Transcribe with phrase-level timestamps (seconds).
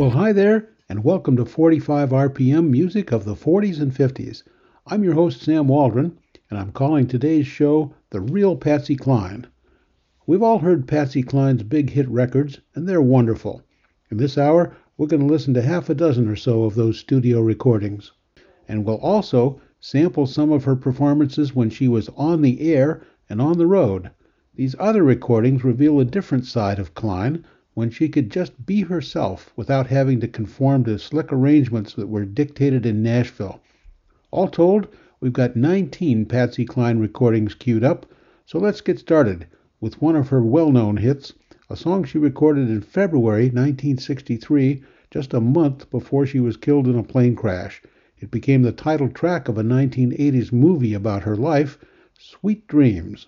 [0.00, 4.42] Well, hi there, and welcome to 45 RPM music of the 40s and 50s.
[4.86, 6.16] I'm your host, Sam Waldron,
[6.48, 9.46] and I'm calling today's show The Real Patsy Cline.
[10.26, 13.62] We've all heard Patsy Cline's big hit records, and they're wonderful.
[14.10, 16.98] In this hour, we're going to listen to half a dozen or so of those
[16.98, 18.12] studio recordings.
[18.68, 23.40] And we'll also sample some of her performances when she was on the air and
[23.40, 24.10] on the road.
[24.54, 29.54] These other recordings reveal a different side of Cline when she could just be herself
[29.56, 33.62] without having to conform to slick arrangements that were dictated in Nashville.
[34.30, 34.86] All told,
[35.18, 38.04] we've got 19 Patsy Cline recordings queued up,
[38.44, 39.46] so let's get started
[39.80, 41.32] with one of her well known hits,
[41.70, 46.96] a song she recorded in February 1963, just a month before she was killed in
[46.96, 47.82] a plane crash.
[48.18, 51.78] It became the title track of a 1980s movie about her life,
[52.18, 53.26] Sweet Dreams.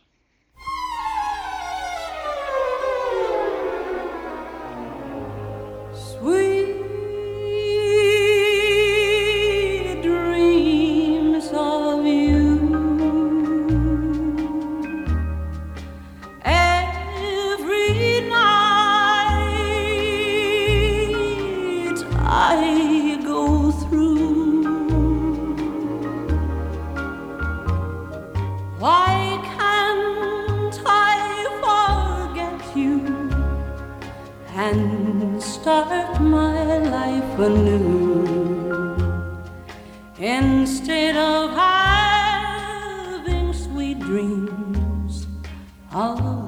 [45.95, 46.42] Instead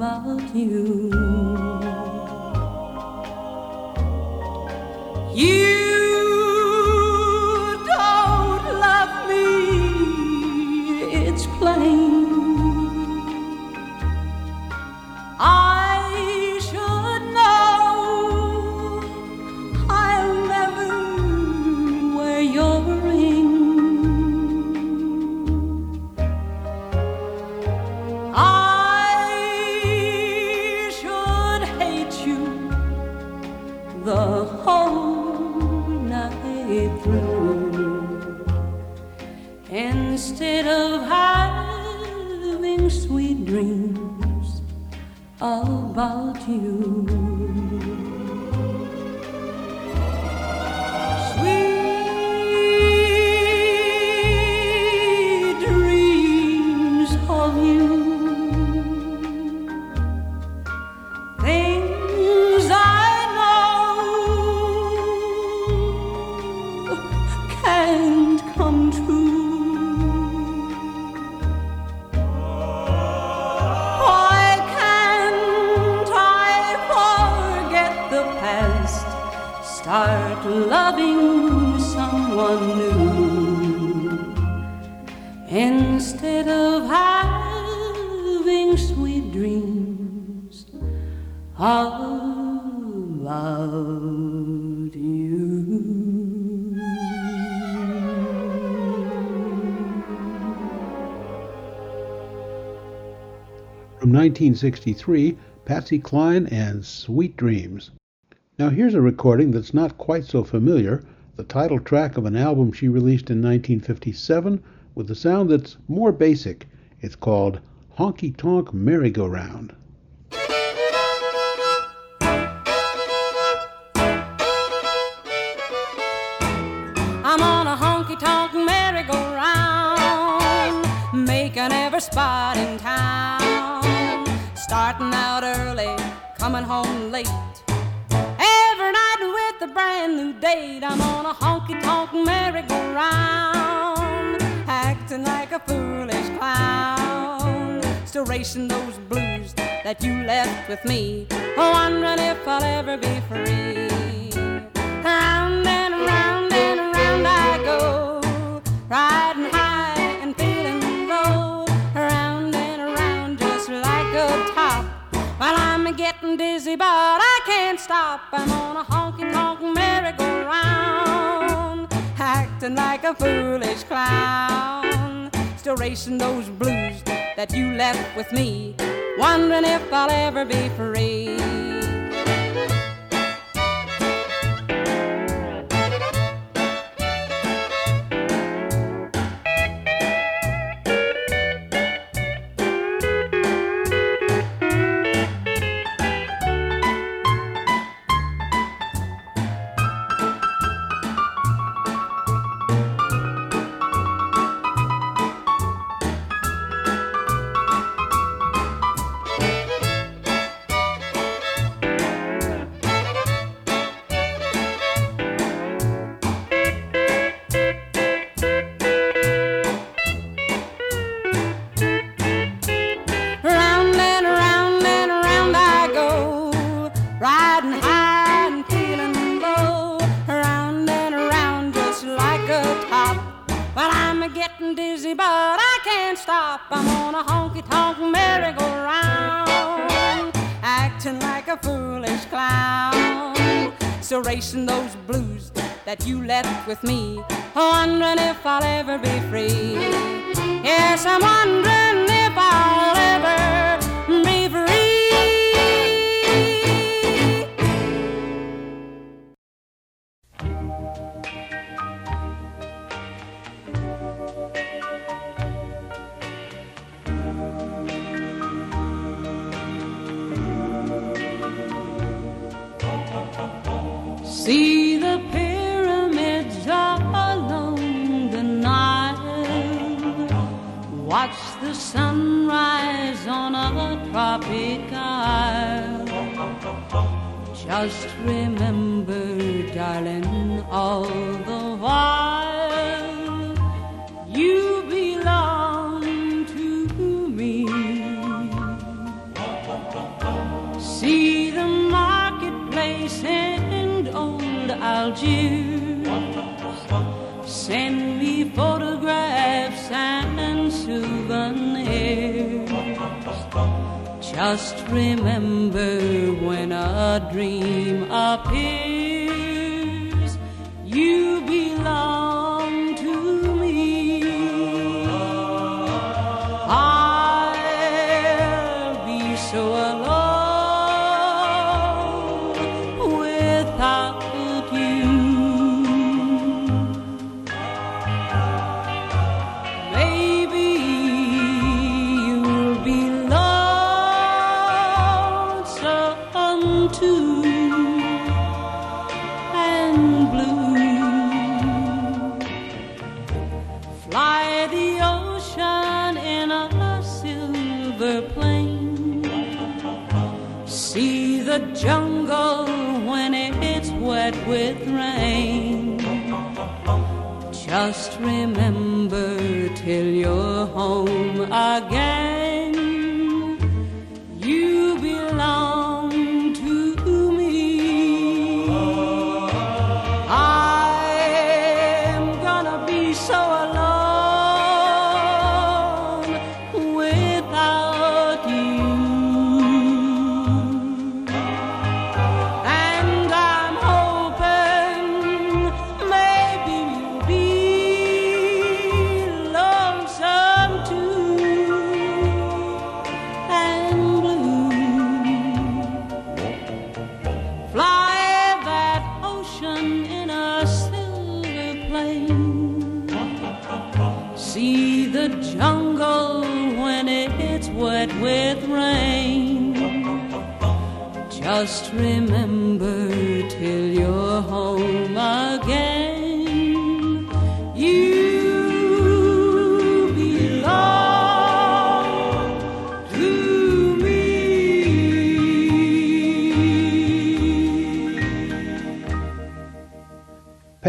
[104.34, 107.92] 1963, Patsy Cline and Sweet Dreams.
[108.58, 111.04] Now here's a recording that's not quite so familiar,
[111.36, 114.60] the title track of an album she released in 1957
[114.96, 116.66] with a sound that's more basic.
[117.00, 117.60] It's called
[117.96, 119.72] Honky Tonk Merry-Go-Round.
[127.22, 133.43] I'm on a honky tonk merry-go-round, making every spot in town.
[134.96, 135.96] Starting out early,
[136.38, 137.26] coming home late.
[138.08, 140.84] Every night with a brand new date.
[140.84, 147.82] I'm on a honky tonk merry-go-round acting like a foolish clown.
[148.06, 151.26] Still racing those blues that you left with me,
[151.56, 153.88] wondering if I'll ever be free.
[155.02, 158.20] Round and round and round I go,
[158.88, 159.63] riding high
[165.86, 168.22] I'm getting dizzy, but I can't stop.
[168.32, 171.88] I'm on a honky tonk merry-go-round,
[172.18, 175.14] acting like a foolish clown
[175.64, 177.02] still racing those blues
[177.36, 178.74] that you left with me,
[179.16, 181.53] wondering if I'll ever be free.
[246.66, 247.03] With me,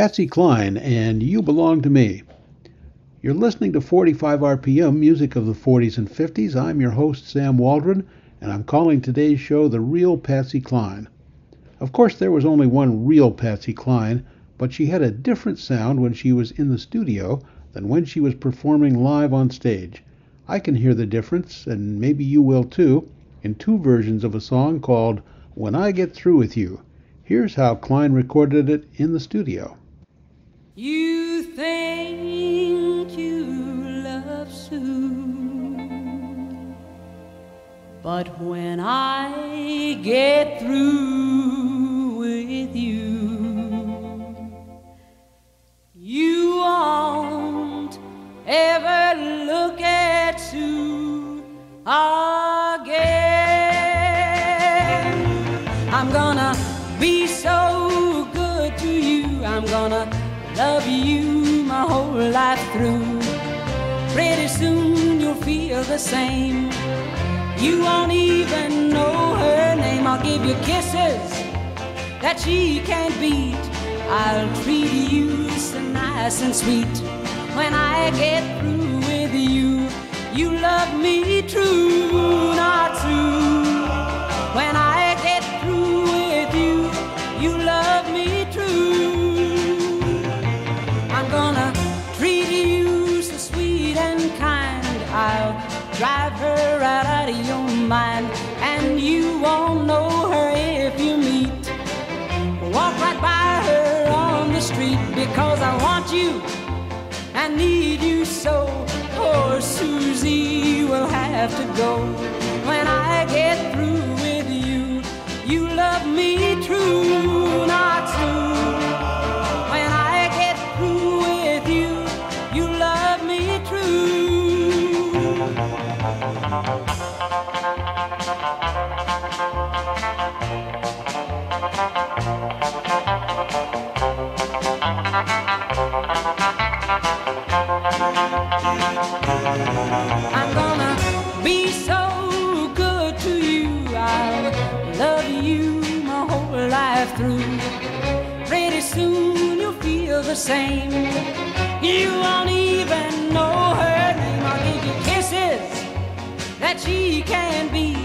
[0.06, 2.22] Patsy Cline and You Belong to Me.
[3.24, 6.56] You're listening to 45 RPM, music of the 40s and 50s.
[6.56, 8.04] I'm your host, Sam Waldron,
[8.40, 11.08] and I'm calling today's show The Real Patsy Cline.
[11.80, 14.24] Of course, there was only one real Patsy Cline,
[14.60, 17.42] but she had a different sound when she was in the studio
[17.74, 20.04] than when she was performing live on stage.
[20.48, 23.10] I can hear the difference, and maybe you will too,
[23.42, 25.24] in two versions of a song called
[25.56, 26.82] When I Get Through With You.
[27.24, 29.78] Here's how Cline recorded it in the studio.
[30.78, 33.46] You think you
[34.04, 35.96] love Sue,
[38.04, 44.36] but when I get through with you,
[45.94, 47.98] you won't
[48.46, 51.42] ever look at Sue
[51.86, 51.96] again.
[55.94, 56.54] I'm gonna
[57.00, 59.42] be so good to you.
[59.46, 60.15] I'm gonna
[60.58, 63.20] love you my whole life through.
[64.14, 66.72] Pretty soon you'll feel the same.
[67.58, 70.08] You won't even know her name.
[70.08, 71.24] I'll give you kisses
[72.22, 73.64] that she can't beat.
[74.10, 76.96] I'll treat you so nice and sweet.
[77.56, 79.90] When I get through with you,
[80.34, 83.64] you love me true, not true.
[84.56, 84.95] When I
[97.88, 98.26] mine,
[98.62, 101.52] and you won't know her if you meet.
[102.74, 106.42] Walk right by her on the street because I want you.
[107.34, 108.56] I need you so.
[109.16, 111.92] Poor Susie will have to go
[112.70, 115.02] when I get through with you.
[115.52, 117.75] You love me true.
[150.46, 150.92] Same.
[151.82, 154.44] You won't even know her name.
[154.44, 155.66] I'll give you kisses
[156.60, 158.05] that she can't beat.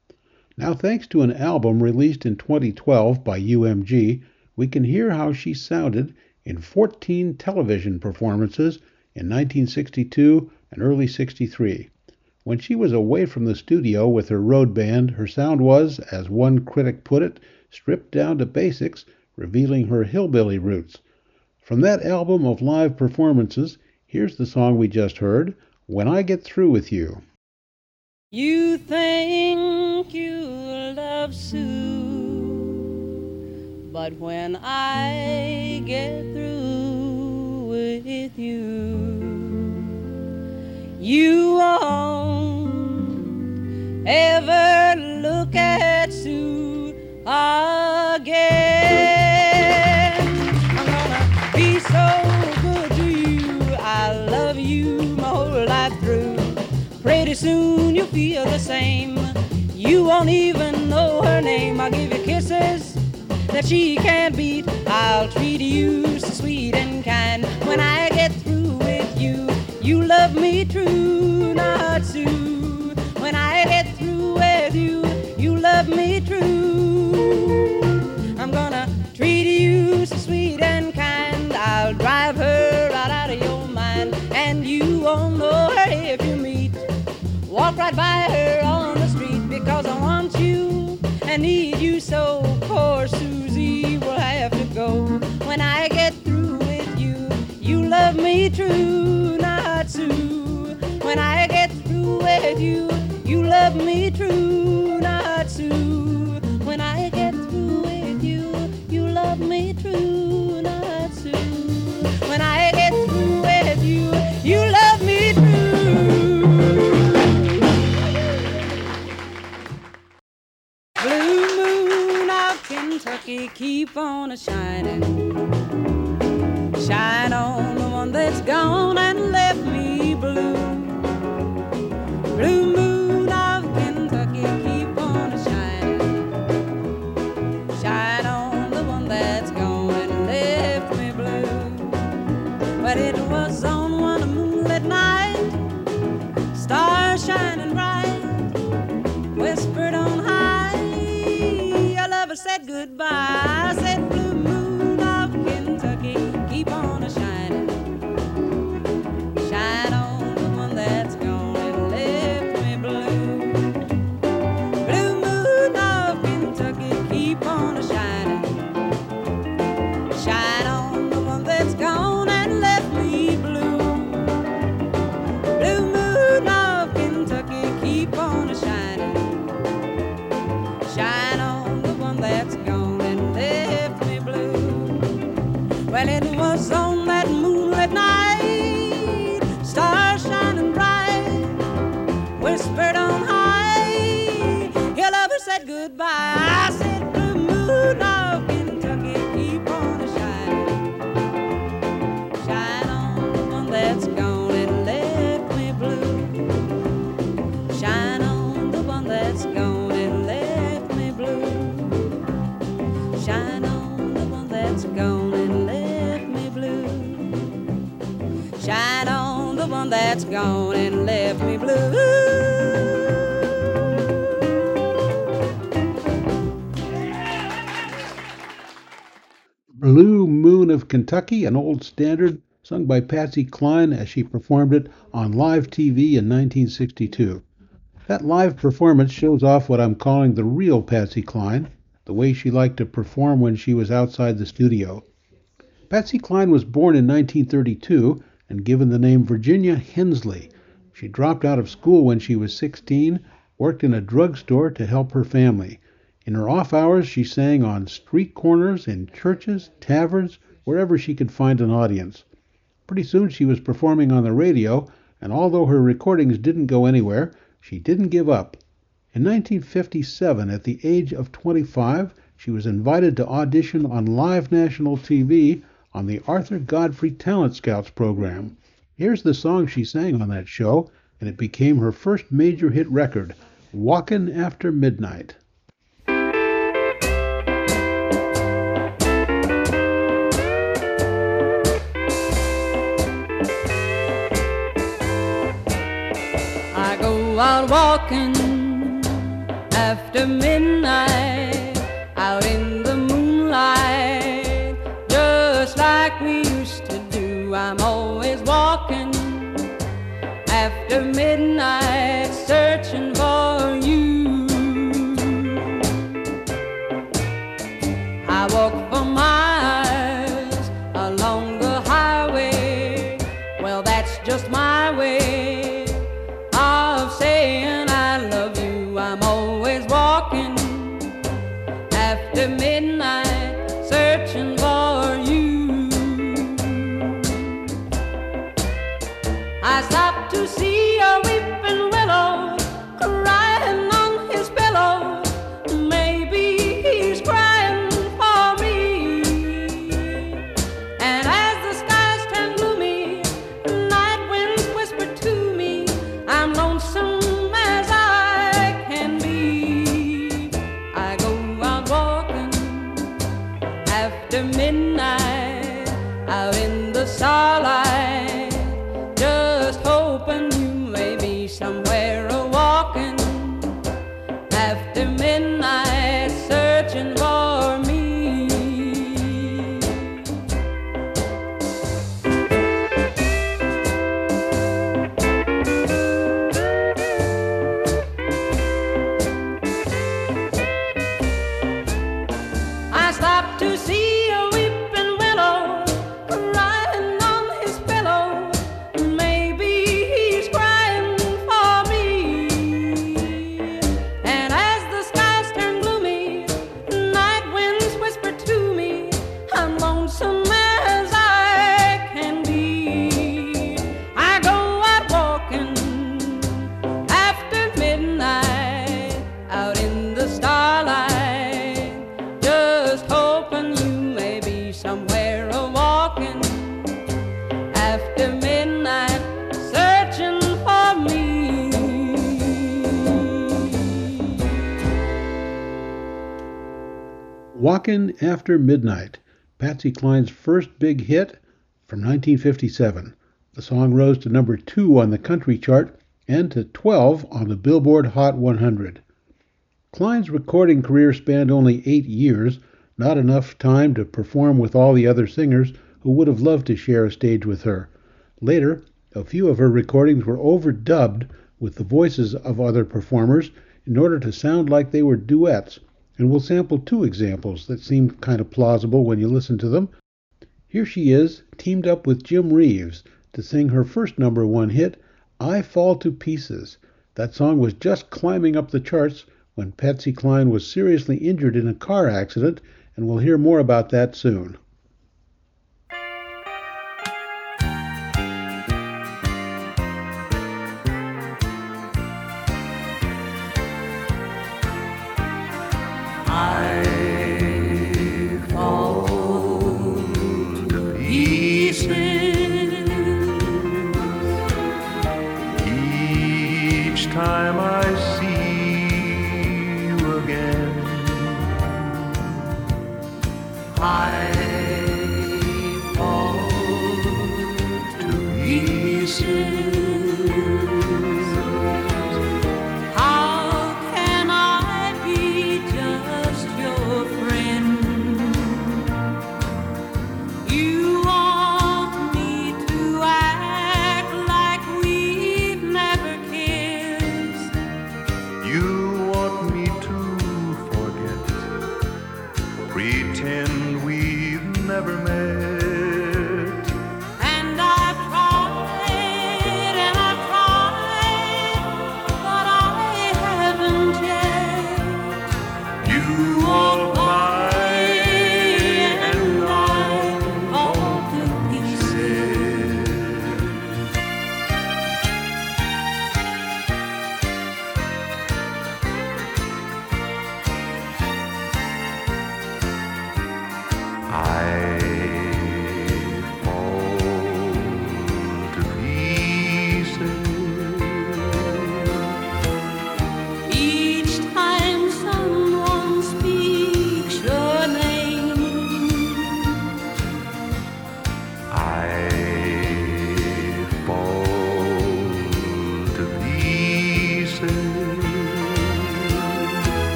[0.61, 4.21] Now, thanks to an album released in 2012 by UMG,
[4.55, 6.13] we can hear how she sounded
[6.45, 8.75] in 14 television performances
[9.15, 11.89] in 1962 and early 63.
[12.43, 16.29] When she was away from the studio with her road band, her sound was, as
[16.29, 17.39] one critic put it,
[17.71, 19.03] stripped down to basics,
[19.35, 20.99] revealing her hillbilly roots.
[21.57, 25.55] From that album of live performances, here's the song we just heard,
[25.87, 27.23] When I Get Through With You.
[28.33, 30.40] You think you
[31.21, 31.59] love Sue,
[33.93, 39.75] but when I get through with you,
[40.99, 42.71] you won't
[44.07, 46.95] ever look at Sue
[47.27, 48.41] again.
[50.79, 52.05] I'm gonna be so
[52.63, 53.59] good to you.
[53.77, 56.35] I love you my whole life through.
[57.03, 59.20] Pretty soon you'll feel the same.
[59.81, 61.81] You won't even know her name.
[61.81, 62.93] I'll give you kisses
[63.47, 64.67] that she can't beat.
[64.85, 67.43] I'll treat you so sweet and kind.
[67.65, 69.49] When I get through with you,
[69.81, 72.93] you love me true, not Sue.
[73.17, 75.03] When I get through with you,
[75.35, 77.81] you love me true.
[78.37, 81.53] I'm gonna treat you so sweet and kind.
[81.53, 86.35] I'll drive her right out of your mind, and you won't know her if you
[86.35, 86.71] meet.
[87.47, 88.61] Walk right by her
[91.31, 92.43] and need you so.
[92.63, 95.05] Poor Susie will have to go
[95.47, 97.29] when I get through with you.
[97.61, 100.75] You love me true, not Sue.
[101.03, 102.89] When I get through with you,
[103.23, 104.99] you love me true,
[123.31, 125.01] Keep on a shining.
[126.85, 130.57] Shine on the one that's gone and left me blue.
[132.35, 132.80] Blue
[231.11, 236.13] Kentucky, an old standard sung by Patsy Cline as she performed it on live TV
[236.13, 237.41] in 1962.
[238.07, 241.67] That live performance shows off what I'm calling the real Patsy Cline,
[242.05, 245.03] the way she liked to perform when she was outside the studio.
[245.89, 250.49] Patsy Cline was born in 1932 and given the name Virginia Hensley.
[250.93, 253.19] She dropped out of school when she was 16,
[253.57, 255.81] worked in a drugstore to help her family.
[256.25, 261.31] In her off hours, she sang on street corners, in churches, taverns, wherever she could
[261.31, 262.23] find an audience.
[262.87, 264.87] Pretty soon she was performing on the radio,
[265.21, 268.57] and although her recordings didn't go anywhere, she didn't give up.
[269.13, 274.97] In 1957, at the age of 25, she was invited to audition on live national
[274.97, 275.61] TV
[275.93, 278.57] on the Arthur Godfrey Talent Scouts program.
[278.95, 280.89] Here's the song she sang on that show,
[281.19, 283.35] and it became her first major hit record,
[283.73, 285.35] Walkin' After Midnight.
[297.41, 298.35] Out walking
[299.73, 301.75] after midnight,
[302.15, 304.77] out in the moonlight,
[305.09, 307.55] just like we used to do.
[307.55, 309.09] I'm always walking
[310.49, 313.11] after midnight, searching
[437.81, 439.17] Walkin' After Midnight,
[439.57, 441.39] Patsy Cline's first big hit
[441.87, 443.15] from 1957.
[443.55, 447.55] The song rose to number two on the country chart and to 12 on the
[447.55, 449.01] Billboard Hot 100.
[449.91, 452.59] Cline's recording career spanned only eight years,
[452.99, 456.75] not enough time to perform with all the other singers who would have loved to
[456.75, 457.89] share a stage with her.
[458.41, 458.83] Later,
[459.15, 461.25] a few of her recordings were overdubbed
[461.59, 463.49] with the voices of other performers
[463.87, 465.79] in order to sound like they were duets,
[466.21, 469.89] and we'll sample two examples that seem kind of plausible when you listen to them.
[470.67, 473.03] Here she is, teamed up with Jim Reeves
[473.33, 475.01] to sing her first number one hit,
[475.39, 476.77] I Fall to Pieces.
[477.15, 481.67] That song was just climbing up the charts when Patsy Cline was seriously injured in
[481.67, 482.61] a car accident,
[482.95, 484.57] and we'll hear more about that soon.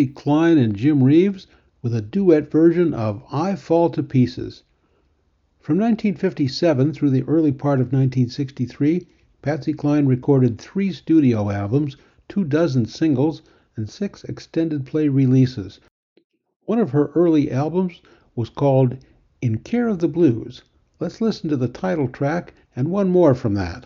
[0.00, 1.46] Patsy Cline and Jim Reeves
[1.82, 4.62] with a duet version of I Fall to Pieces.
[5.58, 9.06] From 1957 through the early part of 1963,
[9.42, 11.98] Patsy Cline recorded three studio albums,
[12.30, 13.42] two dozen singles,
[13.76, 15.80] and six extended play releases.
[16.64, 18.00] One of her early albums
[18.34, 18.96] was called
[19.42, 20.62] In Care of the Blues.
[20.98, 23.84] Let's listen to the title track and one more from that.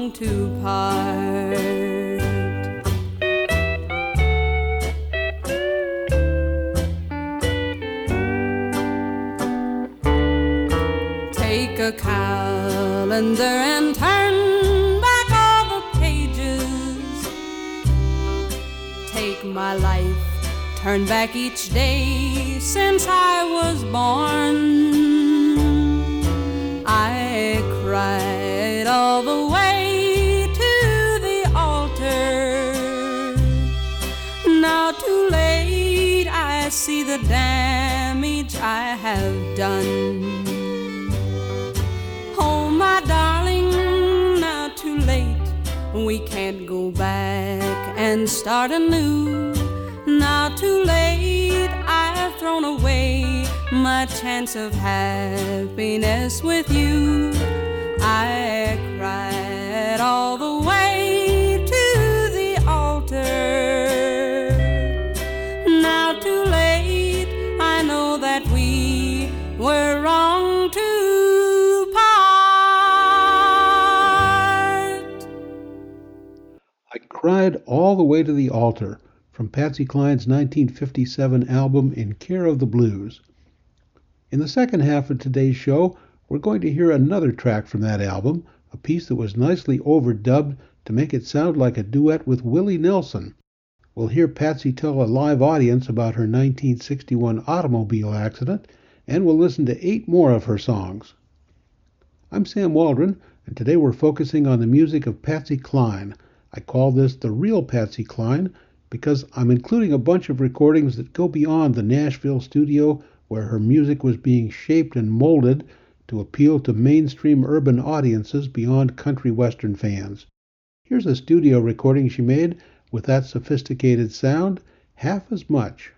[0.00, 1.58] long to part.
[11.32, 17.28] Take a calendar and turn back all the pages.
[19.10, 20.16] Take my life,
[20.76, 24.58] turn back each day since I was born.
[26.86, 29.49] I cried all the
[37.10, 40.44] the damage I have done.
[42.38, 45.48] Oh, my darling, now too late,
[45.92, 49.52] we can't go back and start anew.
[50.06, 57.32] Now too late, I've thrown away my chance of happiness with you.
[58.00, 60.79] I cried all the way
[77.20, 78.98] cried all the way to the altar
[79.30, 83.20] from Patsy Cline's 1957 album In Care of the Blues.
[84.30, 85.98] In the second half of today's show,
[86.30, 90.56] we're going to hear another track from that album, a piece that was nicely overdubbed
[90.86, 93.34] to make it sound like a duet with Willie Nelson.
[93.94, 98.66] We'll hear Patsy tell a live audience about her 1961 automobile accident,
[99.06, 101.12] and we'll listen to eight more of her songs.
[102.32, 106.14] I'm Sam Waldron, and today we're focusing on the music of Patsy Cline.
[106.52, 108.50] I call this the real Patsy Cline
[108.90, 113.60] because I'm including a bunch of recordings that go beyond the Nashville studio where her
[113.60, 115.62] music was being shaped and molded
[116.08, 120.26] to appeal to mainstream urban audiences beyond country western fans.
[120.82, 122.56] Here's a studio recording she made
[122.90, 124.60] with that sophisticated sound,
[124.94, 125.92] half as much.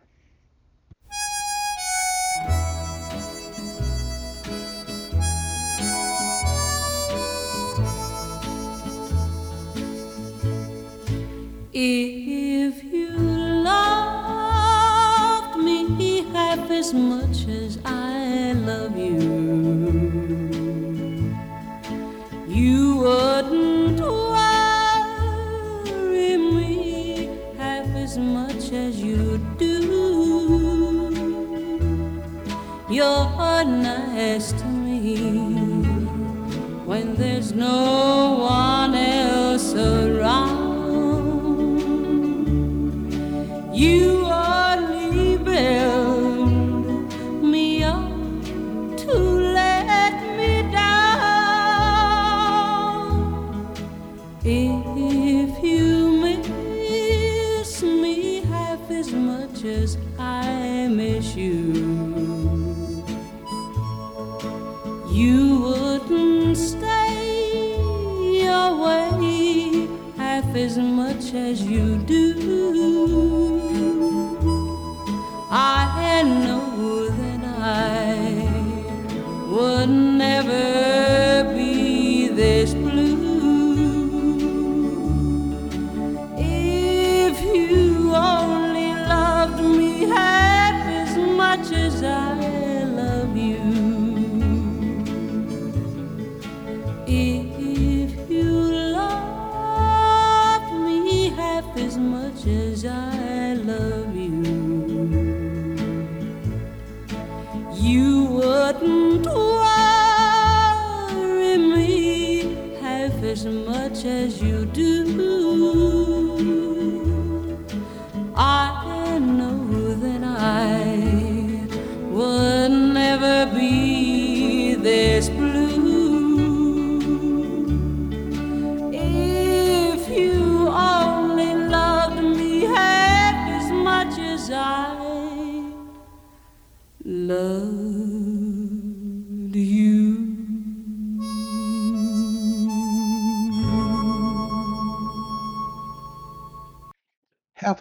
[91.70, 92.41] As much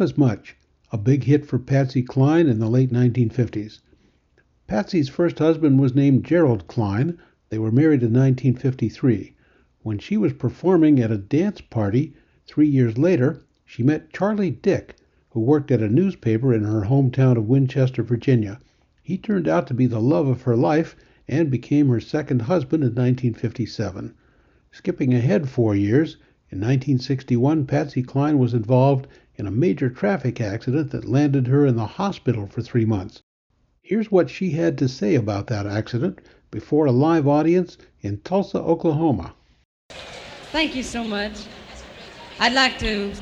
[0.02, 0.58] as much,
[0.92, 3.82] a big hit for Patsy Cline in the late 1950s.
[4.66, 7.20] Patsy's first husband was named Gerald Cline.
[7.50, 9.36] They were married in 1953.
[9.84, 12.14] When she was performing at a dance party
[12.48, 14.96] three years later, she met Charlie Dick,
[15.30, 18.60] who worked at a newspaper in her hometown of Winchester, Virginia.
[19.04, 20.96] He turned out to be the love of her life
[21.28, 24.16] and became her second husband in 1957.
[24.72, 26.18] Skipping ahead four years,
[26.50, 29.08] in 1961, Patsy Cline was involved
[29.42, 33.24] in a major traffic accident that landed her in the hospital for three months.
[33.82, 36.20] Here's what she had to say about that accident
[36.52, 39.34] before a live audience in Tulsa, Oklahoma.
[40.52, 41.48] Thank you so much.
[42.40, 43.16] I'd like to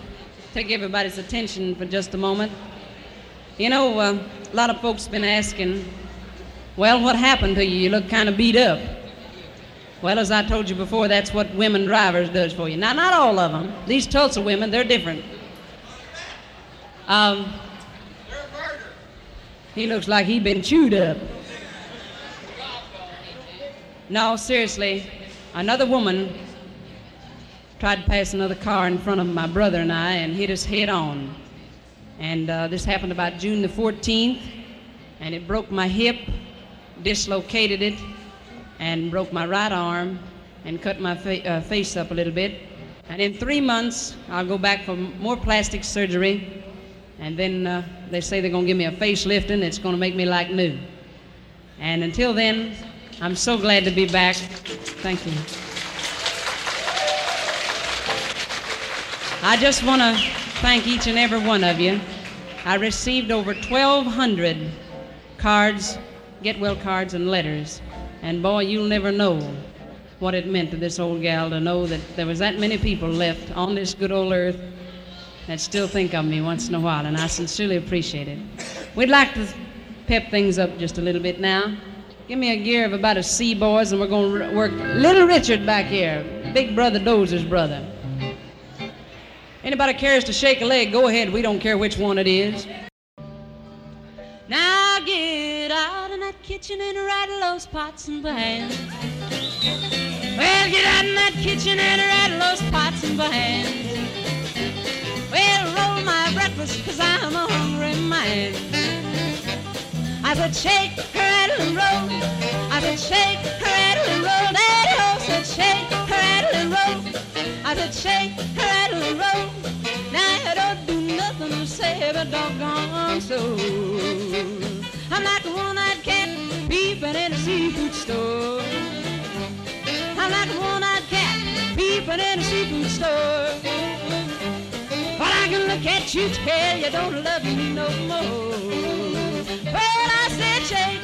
[0.54, 2.52] take everybody's attention for just a moment.
[3.58, 4.20] You know, uh,
[4.52, 5.86] a lot of folks been asking,
[6.76, 7.78] well, what happened to you?
[7.78, 8.82] You look kind of beat up.
[10.02, 12.76] Well, as I told you before, that's what women drivers does for you.
[12.76, 13.74] Now, not all of them.
[13.88, 15.24] These Tulsa women, they're different.
[17.10, 17.52] Um,
[19.74, 21.18] he looks like he been chewed up.
[24.10, 25.10] No, seriously,
[25.56, 26.32] another woman
[27.80, 30.64] tried to pass another car in front of my brother and I and hit us
[30.64, 31.34] head on.
[32.20, 34.40] And uh, this happened about June the 14th,
[35.20, 36.18] and it broke my hip,
[37.02, 37.98] dislocated it,
[38.78, 40.20] and broke my right arm
[40.64, 42.68] and cut my fa- uh, face up a little bit.
[43.08, 46.64] And in three months, I'll go back for more plastic surgery.
[47.20, 49.94] And then uh, they say they're going to give me a facelift and it's going
[49.94, 50.78] to make me like new.
[51.80, 52.76] And until then,
[53.22, 54.36] I'm so glad to be back.
[54.36, 55.34] Thank you.
[59.42, 60.16] I just want to
[60.62, 62.00] thank each and every one of you.
[62.66, 64.58] I received over 1,200
[65.38, 65.98] cards,
[66.44, 67.82] get well cards, and letters.
[68.22, 69.40] And boy, you'll never know
[70.20, 73.08] what it meant to this old gal to know that there was that many people
[73.08, 74.60] left on this good old earth
[75.50, 78.38] that still think of me once in a while, and I sincerely appreciate it.
[78.96, 79.48] We'd like to
[80.06, 81.76] pep things up just a little bit now.
[82.28, 85.26] Give me a gear of about a C, boys, and we're going to work Little
[85.26, 87.84] Richard back here, Big Brother Dozer's brother.
[89.64, 91.34] Anybody cares to shake a leg, go ahead.
[91.34, 92.68] We don't care which one it is.
[94.48, 98.78] Now get out in that kitchen and rattle those pots and pans.
[100.38, 104.19] Well, get out in that kitchen and rattle those pots and pans.
[105.32, 108.54] Well, roll my breakfast, cause I'm a hungry man.
[110.24, 112.10] I said, shake, rattle, and roll.
[112.72, 114.48] I said, shake, rattle, and roll.
[114.58, 116.98] Daddy ho said, shake, rattle, and roll.
[117.66, 119.46] I said, shake, rattle, and roll.
[120.12, 123.58] Now you don't do nothing to save a doggone soul.
[125.12, 126.30] I'm like a one-eyed cat
[126.70, 128.62] peeping in a seafood store.
[130.18, 131.38] I'm like a one-eyed cat
[131.76, 133.49] peeping in a seafood store.
[135.50, 138.52] Can look at you, tell you don't love me no more.
[139.66, 141.02] Well, I said shake,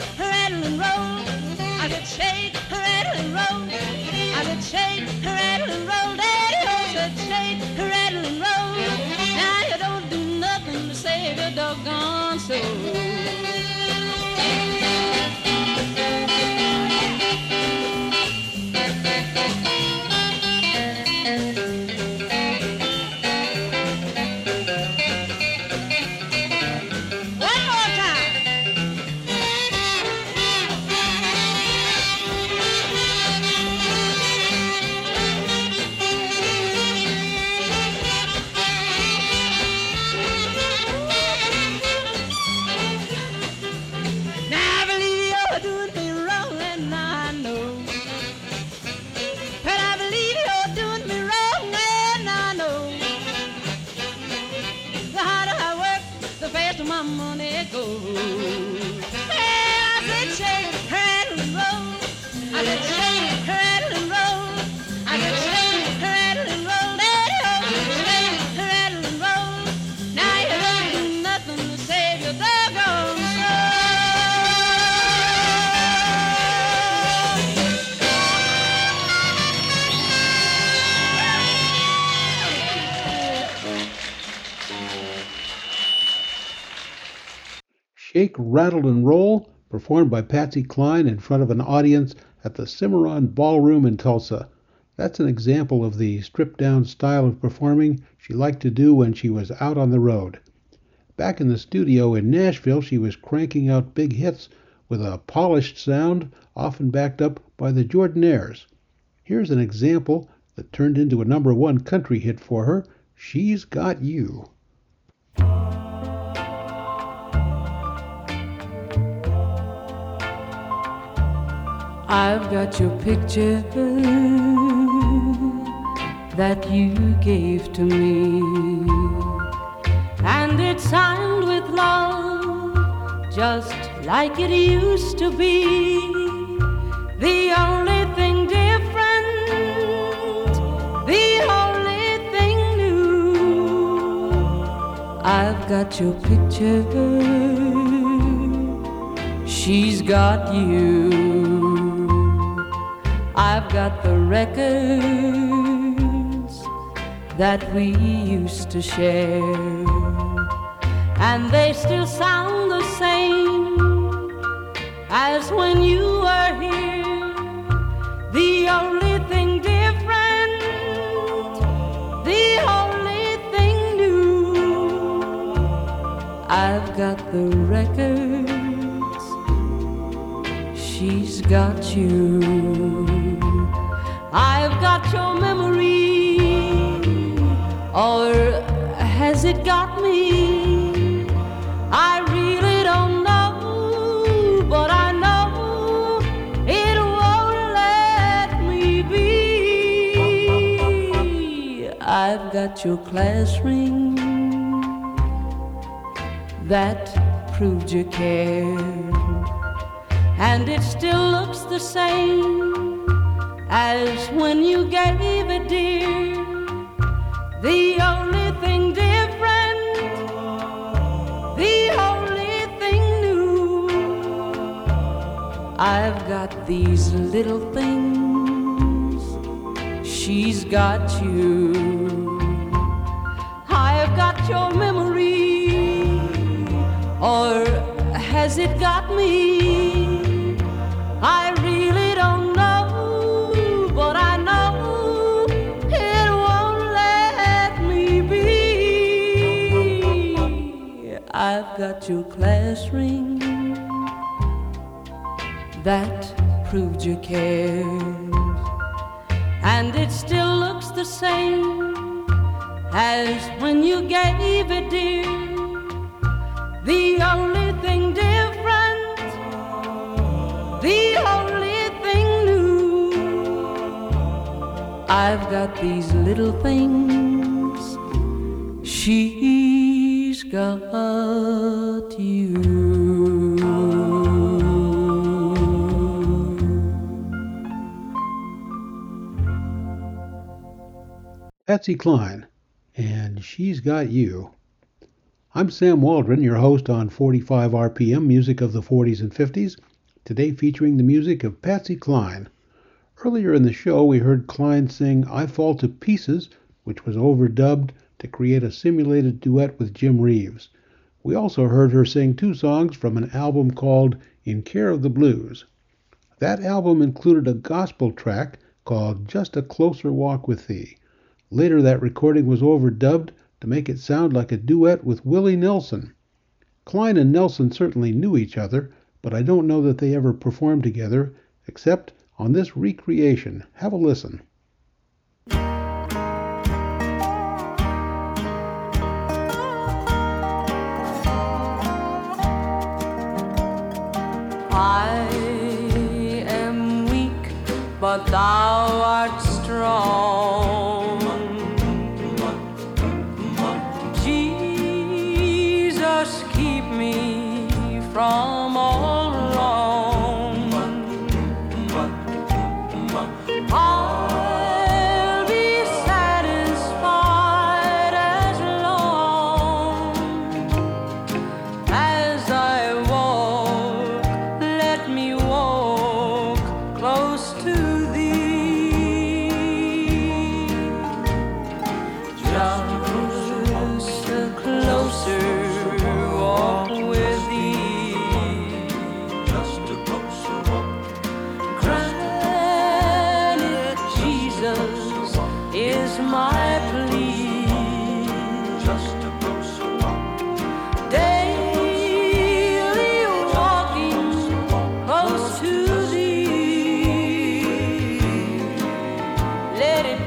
[88.15, 92.65] Shake, Rattle, and Roll, performed by Patsy Cline in front of an audience at the
[92.65, 94.47] Cimarron Ballroom in Tulsa.
[94.95, 99.11] That's an example of the stripped down style of performing she liked to do when
[99.11, 100.39] she was out on the road.
[101.17, 104.47] Back in the studio in Nashville, she was cranking out big hits
[104.87, 108.65] with a polished sound, often backed up by the Jordanaires.
[109.23, 114.01] Here's an example that turned into a number one country hit for her She's Got
[114.01, 114.45] You.
[122.07, 123.63] I've got your picture
[126.37, 128.41] that you gave to me,
[130.23, 135.65] and it's signed with love, just like it used to be.
[137.19, 139.47] The only thing different,
[141.07, 144.31] the only thing new.
[145.23, 146.83] I've got your picture,
[149.47, 151.44] she's got you.
[153.37, 154.65] I've got the records
[157.37, 159.85] that we used to share.
[161.17, 163.79] and they still sound the same
[165.09, 167.33] as when you were here.
[168.31, 170.61] The only thing different,
[172.25, 172.45] the
[172.79, 175.55] only thing new,
[176.47, 178.44] I've got the records,
[180.97, 182.39] she's got you.
[184.31, 186.37] I've got your memory,
[187.93, 188.33] or
[188.97, 191.27] has it got me?
[191.91, 195.45] I really don't know, but I know
[196.65, 199.25] it won't let me be.
[201.99, 204.15] I've got your class ring
[206.73, 207.03] that
[207.57, 209.04] proved you cared,
[210.47, 213.07] and it still looks the same
[213.67, 216.35] as when you gave it, dear.
[217.67, 217.81] The
[218.11, 219.81] only thing different,
[221.63, 221.77] the
[222.09, 223.89] only thing new.
[225.79, 229.23] I've got these little things,
[230.07, 231.73] she's got you.
[233.67, 235.79] I've got your memory,
[237.33, 237.65] or
[238.13, 239.54] has it got me?
[252.07, 253.39] Your class ring
[255.83, 256.33] that
[256.69, 258.31] proved you cared,
[259.63, 262.27] and it still looks the same
[262.93, 265.25] as when you gave it, dear.
[266.85, 269.17] The only thing different,
[270.83, 273.13] the only thing new.
[275.09, 277.97] I've got these little things,
[278.87, 280.81] she's got
[282.19, 283.55] you.
[291.65, 292.45] Patsy Cline,
[292.97, 294.51] and she's got you.
[295.53, 299.79] I'm Sam Waldron, your host on 45 RPM Music of the 40s and 50s,
[300.25, 302.49] today featuring the music of Patsy Cline.
[303.23, 306.49] Earlier in the show, we heard Cline sing I Fall to Pieces,
[306.83, 310.69] which was overdubbed to create a simulated duet with Jim Reeves.
[311.27, 315.09] We also heard her sing two songs from an album called In Care of the
[315.09, 315.65] Blues.
[316.37, 320.97] That album included a gospel track called Just a Closer Walk with Thee.
[321.49, 326.13] Later, that recording was overdubbed to make it sound like a duet with Willie Nelson.
[326.85, 328.91] Cline and Nelson certainly knew each other,
[329.23, 331.33] but I don't know that they ever performed together,
[331.67, 333.63] except on this recreation.
[333.73, 334.43] Have a listen.
[344.77, 345.29] I
[346.49, 347.53] am weak,
[348.01, 349.44] but thou art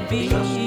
[0.09, 0.58] 闭上。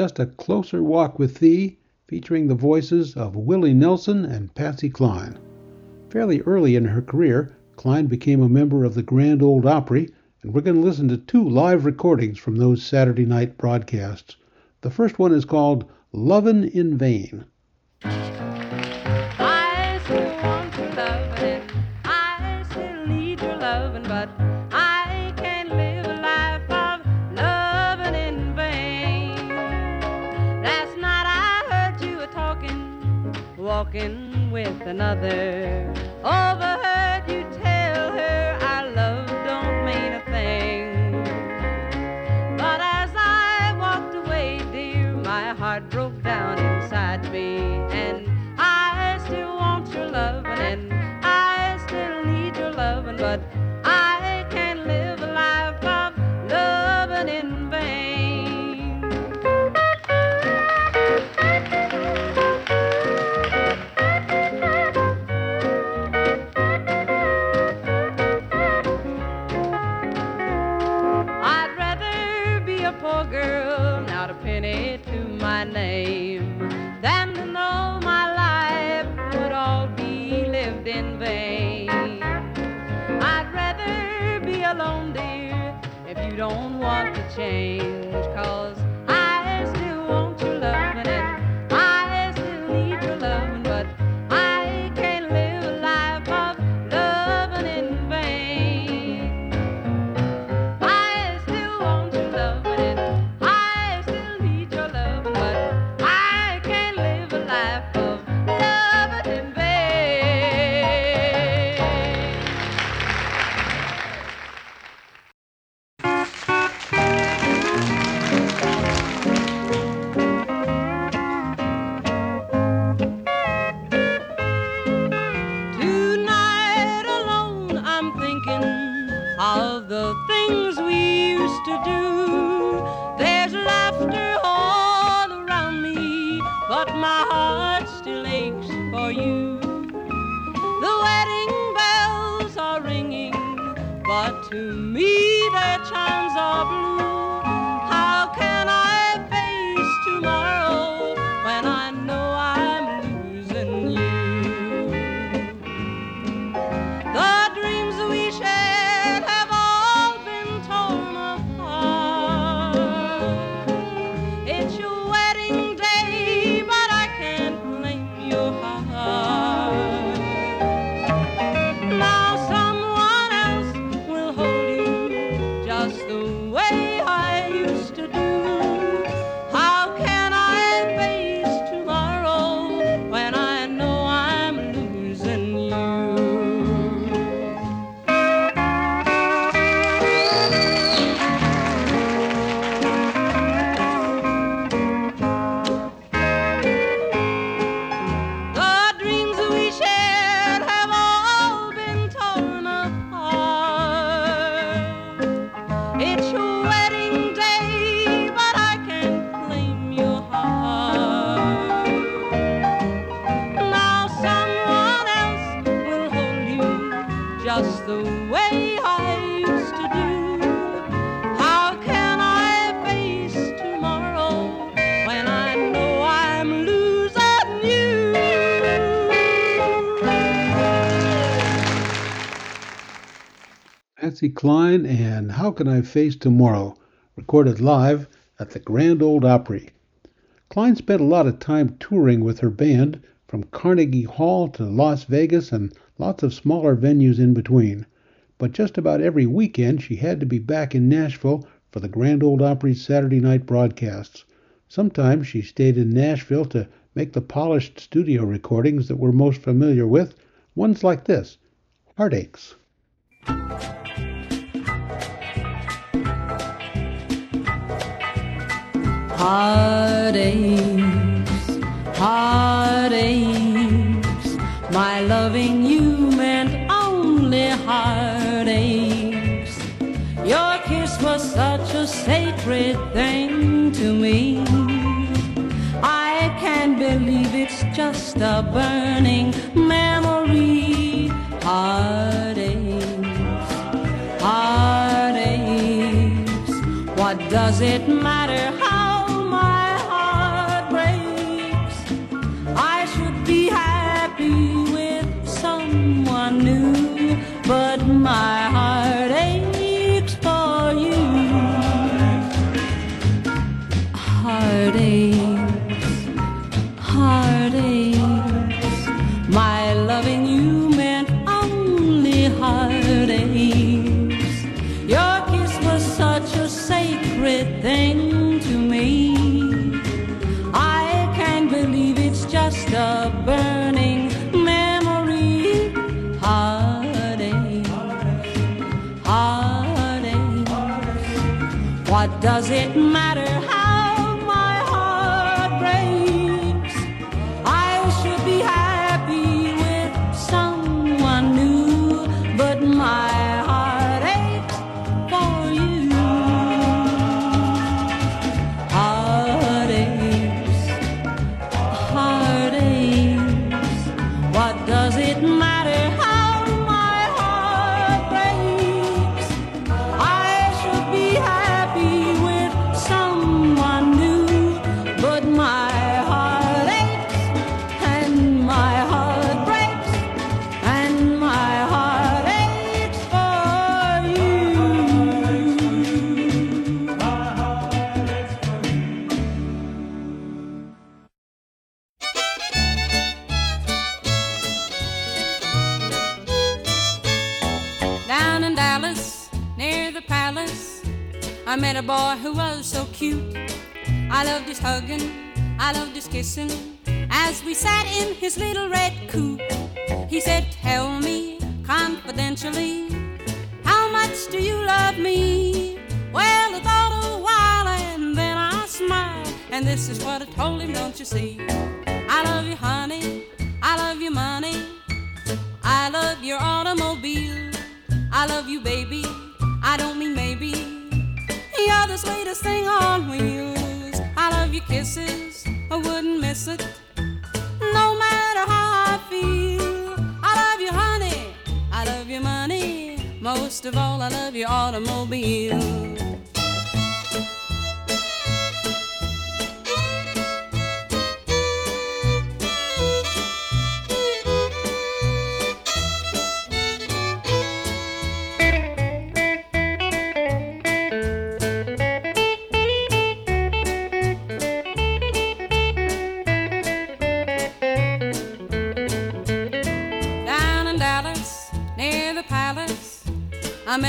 [0.00, 1.76] Just a Closer Walk with Thee,
[2.06, 5.36] featuring the voices of Willie Nelson and Patsy Cline.
[6.08, 10.08] Fairly early in her career, Cline became a member of the Grand Old Opry,
[10.40, 14.36] and we're going to listen to two live recordings from those Saturday night broadcasts.
[14.82, 17.46] The first one is called Lovin' in Vain.
[33.88, 36.07] walking with another.
[87.38, 87.87] shame.
[234.08, 236.74] Patsy Cline and How Can I Face Tomorrow,
[237.14, 239.68] recorded live at the Grand Old Opry.
[240.48, 245.04] Cline spent a lot of time touring with her band from Carnegie Hall to Las
[245.04, 247.84] Vegas and lots of smaller venues in between.
[248.38, 252.22] But just about every weekend, she had to be back in Nashville for the Grand
[252.22, 254.24] Old Opry's Saturday night broadcasts.
[254.68, 259.86] Sometimes she stayed in Nashville to make the polished studio recordings that we're most familiar
[259.86, 260.14] with,
[260.54, 261.36] ones like this
[261.98, 262.54] Heartaches.
[270.08, 271.58] Heartaches,
[271.96, 273.66] heartaches,
[274.72, 279.58] my loving you meant only heartaches.
[280.24, 284.38] Your kiss was such a sacred thing to me.
[285.82, 291.08] I can't believe it's just a burning memory.
[291.42, 292.27] Heartaches,
[297.48, 298.67] does it matter
[341.98, 343.27] What does it matter
[402.98, 403.36] cute.
[404.10, 405.12] I loved his hugging,
[405.60, 406.50] I loved his kissing,
[407.10, 409.40] as we sat in his little red coupe.
[410.08, 412.88] He said, Tell me confidentially,
[413.62, 415.78] how much do you love me?
[416.12, 420.60] Well, I thought a while and then I smiled, and this is what I told
[420.62, 421.38] him, don't you see?
[421.86, 423.26] I love you, honey,
[423.62, 424.56] I love your money,
[425.62, 427.52] I love your automobile.
[428.10, 429.04] I love you, baby.
[429.62, 430.67] I don't mean maybe.
[431.88, 434.02] You're the sweetest thing on wheels.
[434.14, 435.42] I love your kisses.
[435.70, 436.60] I wouldn't miss it.
[436.98, 439.94] No matter how I feel.
[440.22, 441.32] I love you, honey.
[441.72, 442.98] I love your money.
[443.22, 446.17] Most of all, I love your automobile.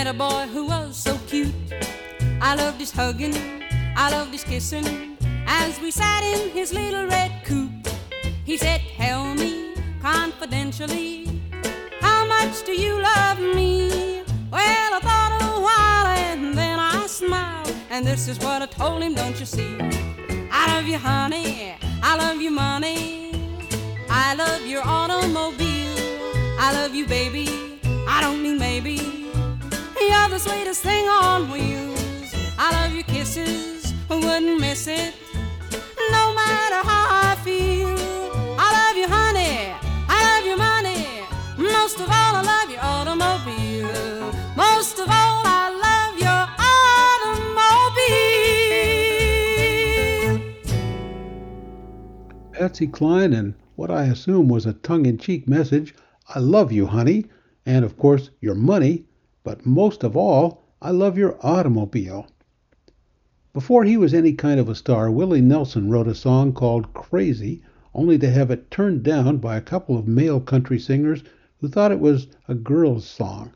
[0.09, 1.53] A boy who was so cute.
[2.41, 3.35] I loved his hugging,
[3.95, 7.87] I loved his kissing, as we sat in his little red coupe.
[8.43, 11.41] He said, Tell me confidentially,
[12.01, 14.23] how much do you love me?
[14.51, 19.03] Well, I thought a while and then I smiled, and this is what I told
[19.03, 19.77] him, don't you see?
[20.51, 23.31] I love you, honey, I love you, money.
[24.09, 25.95] I love your automobile.
[26.57, 27.47] I love you, baby.
[28.07, 29.08] I don't mean maybe.
[30.39, 32.33] Sweetest thing on wheels.
[32.57, 33.93] I love your kisses.
[34.09, 35.13] Wouldn't miss it.
[36.11, 37.89] No matter how I feel.
[38.57, 39.73] I love you, honey.
[40.07, 41.05] I love your money.
[41.57, 44.31] Most of all, I love your automobile.
[44.55, 46.47] Most of all, I love your
[50.39, 50.39] automobile.
[52.53, 55.93] Patsy Cline and what I assume was a tongue in cheek message
[56.33, 57.25] I love you, honey,
[57.65, 59.03] and of course your money,
[59.49, 62.27] but most of all, I love your automobile.
[63.51, 67.63] Before he was any kind of a star, Willie Nelson wrote a song called Crazy,
[67.95, 71.23] only to have it turned down by a couple of male country singers
[71.57, 73.51] who thought it was a girl's song.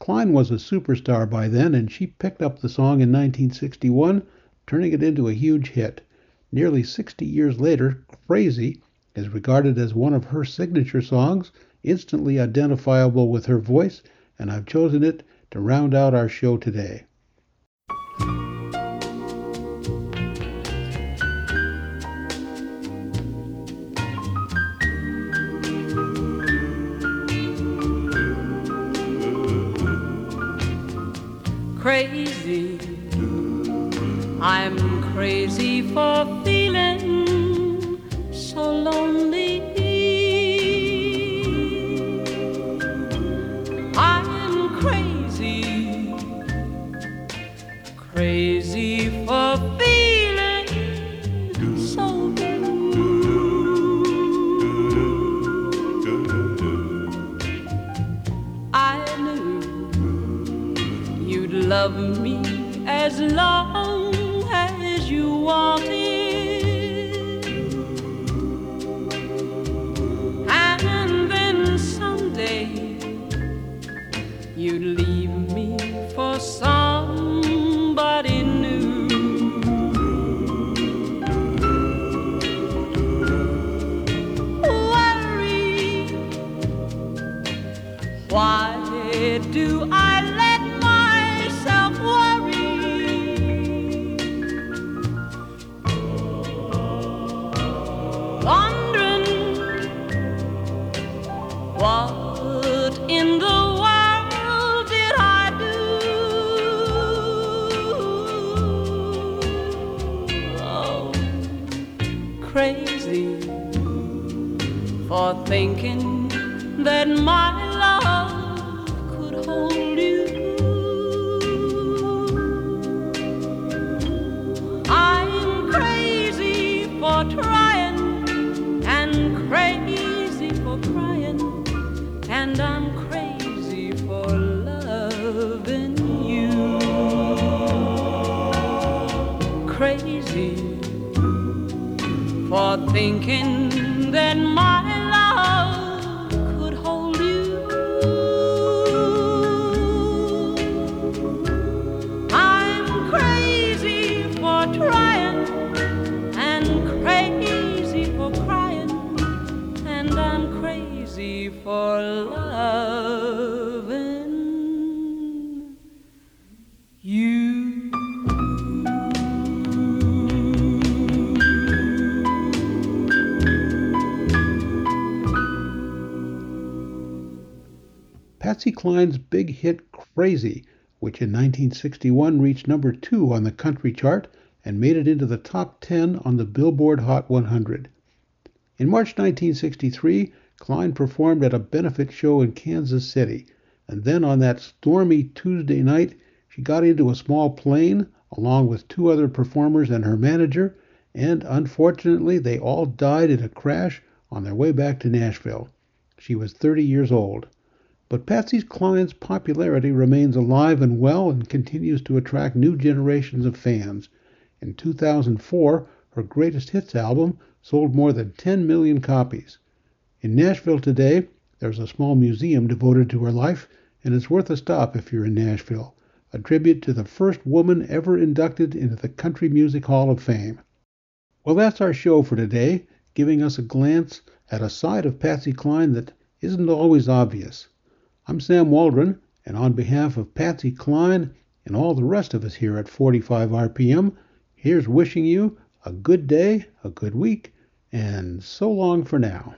[0.00, 4.24] Cline was a superstar by then, and she picked up the song in 1961,
[4.66, 6.00] turning it into a huge hit.
[6.50, 8.82] Nearly 60 years later, Crazy
[9.14, 11.52] is regarded as one of her signature songs,
[11.84, 14.02] instantly identifiable with her voice,
[14.38, 17.04] and I've chosen it to round out our show today.
[31.80, 32.78] Crazy,
[34.40, 36.24] I'm crazy for
[115.34, 116.07] thinking
[178.98, 180.64] Cline's big hit Crazy,
[180.98, 184.26] which in 1961 reached number two on the country chart
[184.64, 187.88] and made it into the top 10 on the Billboard Hot 100.
[188.76, 193.46] In March 1963, Cline performed at a benefit show in Kansas City,
[193.86, 196.16] and then on that stormy Tuesday night,
[196.48, 200.76] she got into a small plane along with two other performers and her manager,
[201.14, 205.68] and unfortunately, they all died in a crash on their way back to Nashville.
[206.18, 207.46] She was 30 years old.
[208.10, 213.54] But Patsy Cline's popularity remains alive and well and continues to attract new generations of
[213.54, 214.08] fans.
[214.62, 219.58] In 2004, her greatest hits album sold more than 10 million copies.
[220.22, 221.28] In Nashville today,
[221.58, 223.68] there's a small museum devoted to her life,
[224.02, 225.94] and it's worth a stop if you're in Nashville,
[226.32, 230.60] a tribute to the first woman ever inducted into the Country Music Hall of Fame.
[231.44, 235.52] Well, that's our show for today, giving us a glance at a side of Patsy
[235.52, 237.68] Cline that isn't always obvious.
[238.30, 242.56] I'm Sam Waldron, and on behalf of Patsy Cline and all the rest of us
[242.56, 244.14] here at 45 RPM,
[244.54, 245.56] here's wishing you
[245.86, 247.54] a good day, a good week,
[247.90, 249.54] and so long for now.